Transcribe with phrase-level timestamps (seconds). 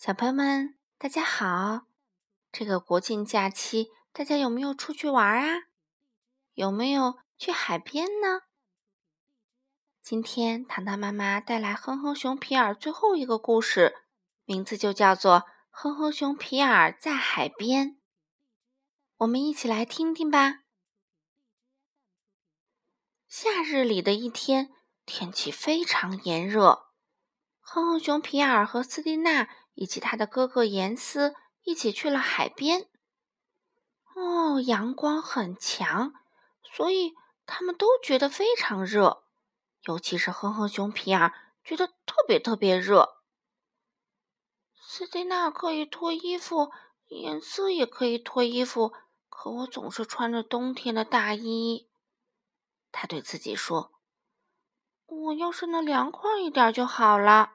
[0.00, 1.82] 小朋友们，大家好！
[2.50, 5.64] 这个国庆假期，大家有没有出去玩啊？
[6.54, 8.44] 有没有去海边呢？
[10.00, 13.94] 今天糖糖妈妈带来哼哼熊皮尔最后一个故事，
[14.46, 17.88] 名字就叫做《哼哼熊皮尔在海边》。
[19.18, 20.60] 我们一起来听听吧。
[23.28, 24.72] 夏日里的一天，
[25.04, 26.86] 天气非常炎热。
[27.60, 32.88] 哼哼熊皮尔和斯蒂娜以及他的哥哥严斯一起去了海边。
[34.14, 36.12] 哦，阳光很强，
[36.62, 37.14] 所以
[37.46, 39.24] 他们都觉得非常热，
[39.82, 41.32] 尤其是哼哼熊皮尔
[41.64, 43.16] 觉得特别特别热。
[44.74, 46.72] 斯蒂娜可以脱衣服，
[47.06, 48.92] 严斯也可以脱衣服，
[49.28, 51.88] 可我总是穿着冬天的大衣。
[52.92, 53.92] 他对自己说
[55.06, 57.54] ：“我要是能凉快一点就好了。”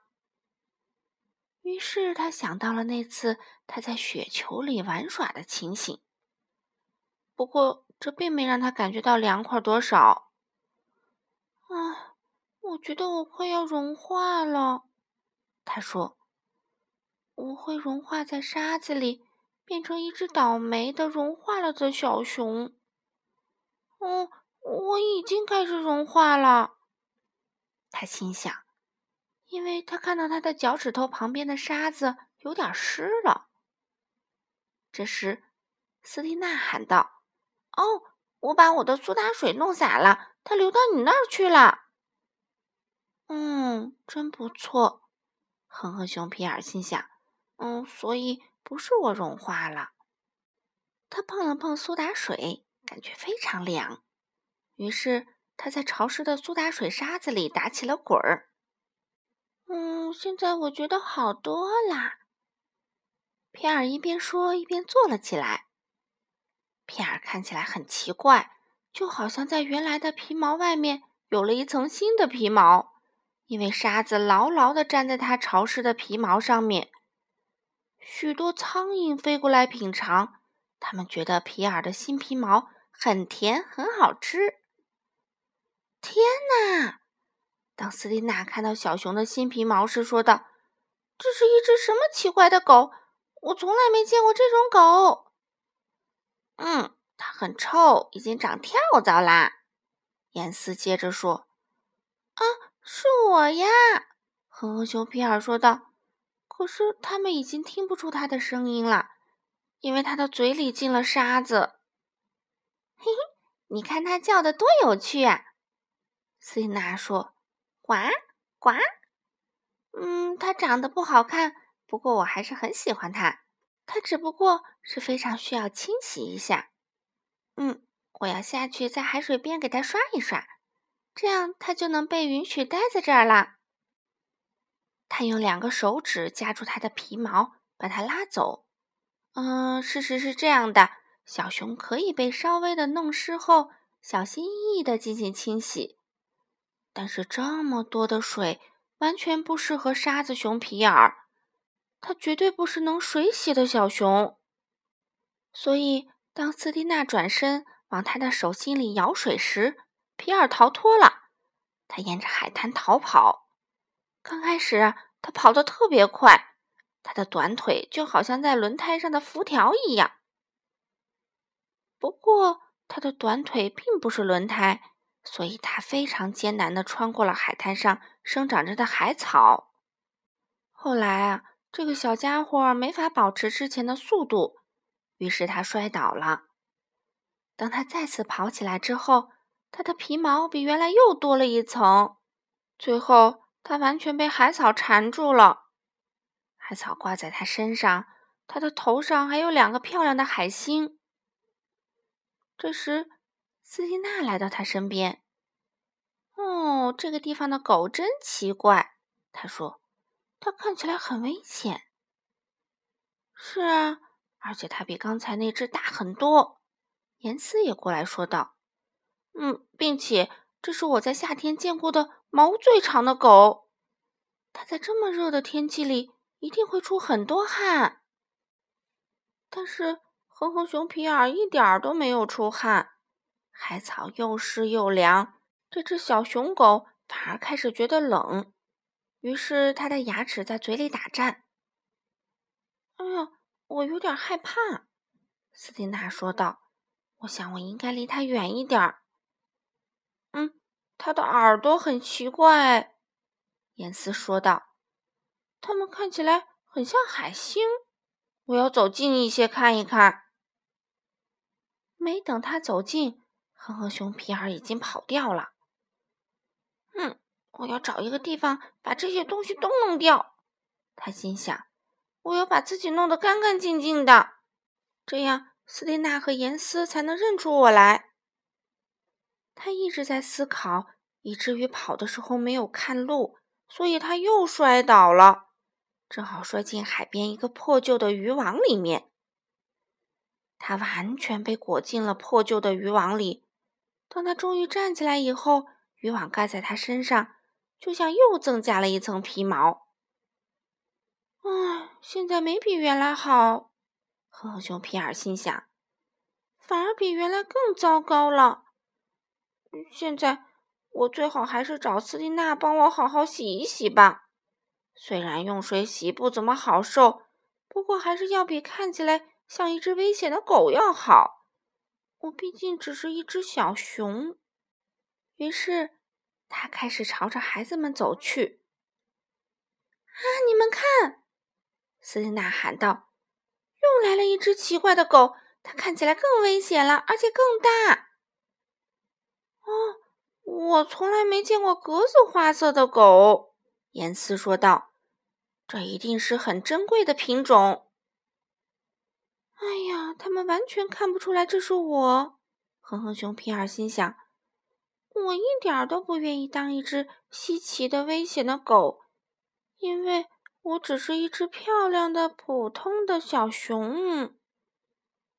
[1.65, 5.99] 于是他想到了那次他在雪球里玩耍的情形。
[7.35, 10.31] 不过这并没让他感觉到凉快多少。
[11.61, 12.13] 啊，
[12.61, 14.83] 我觉得我快要融化了，
[15.65, 16.19] 他说
[17.33, 19.25] ：“我会融化在沙子里，
[19.65, 22.75] 变成一只倒霉的融化了的小熊。”
[23.97, 24.29] 哦，
[24.61, 26.75] 我已经开始融化了，
[27.89, 28.64] 他心想。
[29.55, 33.47] 因为他看到他的脚趾头旁边的沙子有点湿了。
[34.91, 35.45] 这时，
[36.03, 37.23] 斯蒂娜喊道
[37.71, 38.03] ：“哦，
[38.41, 41.85] 我把我的苏打水弄洒了，它流到你那儿去了。”
[43.27, 45.09] 嗯，真不错，
[45.67, 47.09] 哼哼熊皮尔心想。
[47.55, 49.91] 嗯，所以不是我融化了。
[51.09, 54.03] 他碰了碰苏打水，感觉非常凉。
[54.75, 55.25] 于是
[55.55, 58.49] 他在潮湿的苏打水沙子里打起了滚儿。
[59.67, 62.19] 嗯，现在我觉得好多啦。
[63.51, 65.65] 皮尔一边说一边坐了起来。
[66.85, 68.51] 皮尔看起来很奇怪，
[68.93, 72.93] 就好像在原来的皮毛外面有了一层新的皮毛，
[73.47, 76.91] 因为沙子牢牢地粘在他潮湿的皮毛上面。
[77.99, 80.35] 许多苍蝇飞过来品尝，
[80.79, 84.59] 他们觉得皮尔的新皮毛很甜，很好吃。
[86.01, 86.23] 天
[86.83, 87.01] 哪！
[87.75, 90.47] 当斯蒂娜看到小熊的新皮毛时，说道
[91.19, 92.91] ：“这是一只什么奇怪的狗？
[93.41, 95.33] 我从来没见过这种狗。
[96.55, 99.51] ”“嗯，它很臭，已经长跳蚤啦。”
[100.31, 101.47] 严斯接着说。
[102.35, 102.43] “啊，
[102.81, 103.67] 是我呀！”
[104.47, 105.91] 哼哼熊皮尔说道。
[106.47, 109.09] “可是他们已经听不出他的声音了，
[109.81, 111.73] 因为他的嘴里进了沙子。
[112.95, 113.17] ”“嘿嘿，
[113.67, 115.43] 你看他叫的多有趣啊！”
[116.39, 117.34] 斯蒂娜说。
[117.85, 117.93] 呱
[118.57, 118.71] 呱，
[119.91, 121.53] 嗯，它长得不好看，
[121.85, 123.43] 不过我还是很喜欢它。
[123.85, 126.71] 它只不过是非常需要清洗一下。
[127.57, 127.85] 嗯，
[128.21, 130.47] 我要下去在海水边给它刷一刷，
[131.13, 133.57] 这样它就能被允许待在这儿了。
[135.07, 138.65] 他用两个手指夹住它的皮毛，把它拉走。
[139.35, 140.89] 嗯，事实是这样的：
[141.23, 143.69] 小熊可以被稍微的弄湿后，
[144.01, 145.99] 小心翼翼的进行清洗。
[146.95, 148.61] 但是这么多的水
[148.99, 151.27] 完全不适合沙子熊皮尔，
[151.99, 154.39] 它绝对不是能水洗的小熊。
[155.51, 159.77] 所以，当斯蒂娜转身往他的手心里舀水时，
[160.15, 161.23] 皮尔逃脱了。
[161.89, 163.49] 他沿着海滩逃跑。
[164.23, 166.55] 刚开始，他跑得特别快，
[167.03, 170.13] 他的短腿就好像在轮胎上的辐条一样。
[171.99, 174.94] 不过，他的短腿并不是轮胎。
[175.25, 179.73] 所以，他非常艰难地穿过了海滩上生长着的海草。
[180.71, 184.57] 后来啊，这个小家伙没法保持之前的速度，
[185.17, 186.43] 于是他摔倒了。
[187.55, 189.29] 当他再次跑起来之后，
[189.71, 192.17] 他的皮毛比原来又多了一层。
[192.77, 195.63] 最后，他完全被海草缠住了。
[196.55, 198.05] 海草挂在他身上，
[198.45, 200.99] 他的头上还有两个漂亮的海星。
[202.57, 203.09] 这时，
[203.63, 205.21] 斯蒂娜来到他身边。
[206.35, 208.97] 哦，这个地方的狗真奇怪，
[209.31, 209.81] 他说
[210.39, 211.81] ：“它看起来很危险。”
[213.33, 213.99] 是啊，
[214.39, 216.61] 而且它比刚才那只大很多。
[217.19, 218.55] 严丝也过来说道
[219.33, 220.29] ：“嗯，并且
[220.61, 223.69] 这是我在夏天见过的毛最长的狗。
[224.53, 228.01] 它在这么热的天气里一定会出很多汗。”
[229.49, 232.91] 但是哼哼熊皮尔一点儿都没有出汗。
[233.49, 235.34] 海草又湿又凉，
[235.75, 238.53] 这只小熊狗反而开始觉得冷，
[239.19, 241.43] 于是它的牙齿在嘴里打颤。
[242.95, 243.27] 哎呀，
[243.67, 244.53] 我有点害怕。”
[245.51, 246.61] 斯蒂娜说道。
[247.19, 249.01] “我想我应该离他远一点儿。
[250.31, 250.57] ”“嗯，
[250.97, 252.95] 他的耳朵很奇怪。”
[253.75, 254.77] 严斯说道。
[255.59, 257.61] “他们看起来很像海星。
[258.45, 260.21] 我要走近一些看一看。”
[261.99, 265.51] 没等他走近，哼哼熊皮尔已经跑掉了。
[267.59, 270.35] 我要找一个地方把这些东西都弄掉。
[270.95, 271.65] 他心想
[272.23, 274.33] ：“我要把自己弄得干干净净的，
[275.05, 278.11] 这样斯蒂娜和严斯才能认出我来。”
[279.55, 280.87] 他一直在思考，
[281.21, 283.37] 以至于跑的时候没有看路，
[283.69, 285.47] 所以他又摔倒了，
[286.09, 289.09] 正好摔进海边一个破旧的渔网里面。
[290.57, 293.45] 他完全被裹进了破旧的渔网里。
[294.07, 295.67] 当他终于站起来以后，
[295.97, 297.35] 渔网盖在他身上，
[297.79, 299.87] 就像又增加了一层皮毛。
[301.43, 303.71] 唉，现在没比原来好，
[304.29, 305.65] 哼哼熊皮尔心想，
[306.57, 308.63] 反而比原来更糟糕了。
[309.91, 310.45] 现在
[310.89, 314.29] 我最好还是找斯蒂娜帮我好好洗一洗吧。
[314.95, 317.23] 虽然用水洗不怎么好受，
[317.67, 319.29] 不过还是要比看起来……
[319.47, 321.45] 像一只危险的狗要好，
[322.17, 324.35] 我毕竟只是一只小熊。
[325.35, 325.99] 于是，
[326.47, 328.61] 他开始朝着孩子们走去。
[330.05, 331.23] 啊，你们看！
[331.99, 333.09] 斯蒂娜喊道
[333.81, 338.09] ：“又来了一只奇怪的狗，它看起来更危险了，而且更大。”
[339.65, 339.97] 哦，
[340.43, 343.55] 我从来没见过格子花色的狗，
[343.91, 344.93] 严斯说道
[345.67, 347.89] ：“这一定是很珍贵的品种。”
[349.55, 352.39] 哎呀，他们完全看不出来这是我。
[352.79, 354.15] 哼哼熊皮尔心想
[355.15, 359.01] ：“我一点都不愿意当一只稀奇的、危险的狗，
[359.77, 360.27] 因为
[360.61, 364.35] 我只是一只漂亮的、普通的小熊。”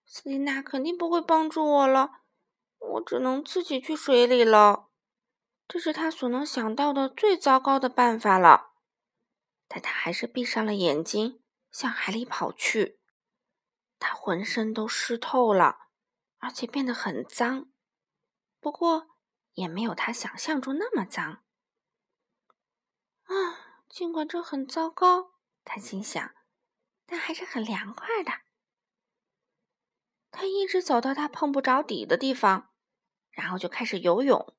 [0.06, 2.23] 斯蒂娜肯定不会帮助我了，
[2.78, 4.88] 我只能自己去水里了。
[5.69, 8.70] 这是他所能想到的最糟糕的办法了。
[9.69, 13.00] 但他还是闭上了眼睛，向海里跑去。
[13.99, 15.88] 他浑身都湿透了，
[16.38, 17.69] 而且变得很脏。
[18.61, 19.08] 不过，
[19.56, 21.43] 也没有他想象中那么脏。
[23.25, 25.32] 啊，尽管这很糟糕，
[25.64, 26.35] 他心想，
[27.05, 28.31] 但还是很凉快的。
[30.31, 32.70] 他一直走到他碰不着底的地方，
[33.31, 34.55] 然后就开始游泳。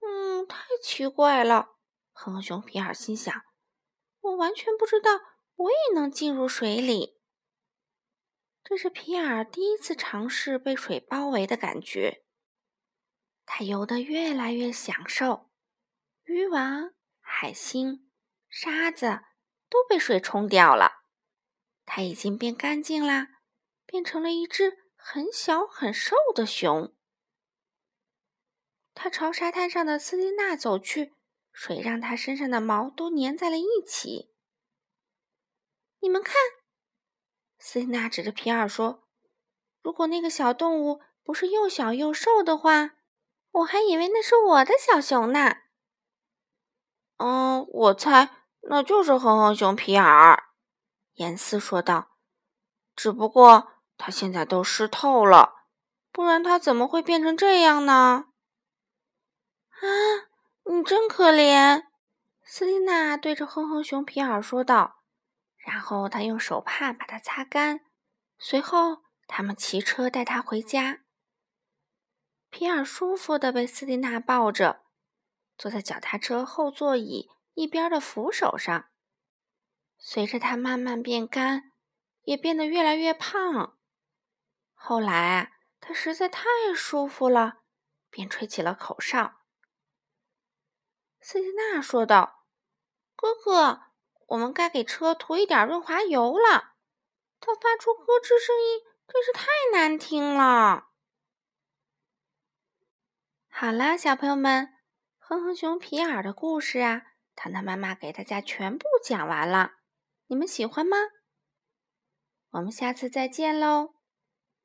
[0.00, 1.76] 嗯，太奇怪了，
[2.12, 3.44] 哼哼熊皮尔心想，
[4.20, 5.20] 我完全不知道
[5.56, 7.20] 我也能进入水里。
[8.64, 12.24] 这是皮尔第一次尝试被水包围的感觉，
[13.54, 15.50] 他游得越来越享受。
[16.22, 18.10] 渔网、海星、
[18.48, 19.24] 沙子
[19.68, 21.02] 都被水冲掉了，
[21.84, 23.28] 他已经变干净啦，
[23.84, 26.96] 变成了一只很小很瘦的熊。
[28.94, 31.12] 他朝沙滩上的斯蒂娜走去，
[31.52, 34.32] 水让他身上的毛都粘在了一起。
[36.00, 36.34] 你们看。
[37.58, 39.06] 斯蒂娜指着皮尔说
[39.84, 42.96] ：“如果那个小动物不是又小又瘦的话，
[43.52, 45.56] 我还以为那是我的小熊呢。
[47.18, 48.30] ”“嗯，我猜
[48.68, 50.42] 那就是哼哼熊皮尔。”
[51.14, 52.16] 严丝说道。
[52.96, 55.66] “只不过它现在都湿透了，
[56.10, 58.26] 不然它怎么会变成这样呢
[59.80, 59.86] ？”“啊，
[60.64, 61.84] 你真可怜！”
[62.44, 64.98] 斯蒂娜对着哼哼熊皮尔说道。
[65.64, 67.82] 然后他用手帕把它擦干，
[68.36, 71.02] 随后他们骑车带他回家。
[72.52, 74.82] 皮尔舒服地被斯蒂娜抱着，
[75.56, 78.90] 坐在脚踏车后座椅一边的扶手上。
[79.96, 81.72] 随着他慢慢变干，
[82.24, 83.78] 也变得越来越胖。
[84.74, 86.44] 后来，他实在太
[86.76, 87.62] 舒服了，
[88.10, 89.40] 便吹起了口哨。
[91.22, 92.44] 斯蒂娜说道
[93.16, 93.84] ：“哥哥。”
[94.28, 96.74] 我们该给车涂一点润滑油了。
[97.40, 100.91] 它发出咯吱声音，真是太难听了。
[103.54, 104.70] 好啦，小朋友们，
[105.18, 107.02] 哼哼熊皮尔的故事啊，
[107.36, 109.72] 糖糖妈妈给大家全部讲完了。
[110.26, 110.96] 你们喜欢吗？
[112.52, 113.90] 我们下次再见喽。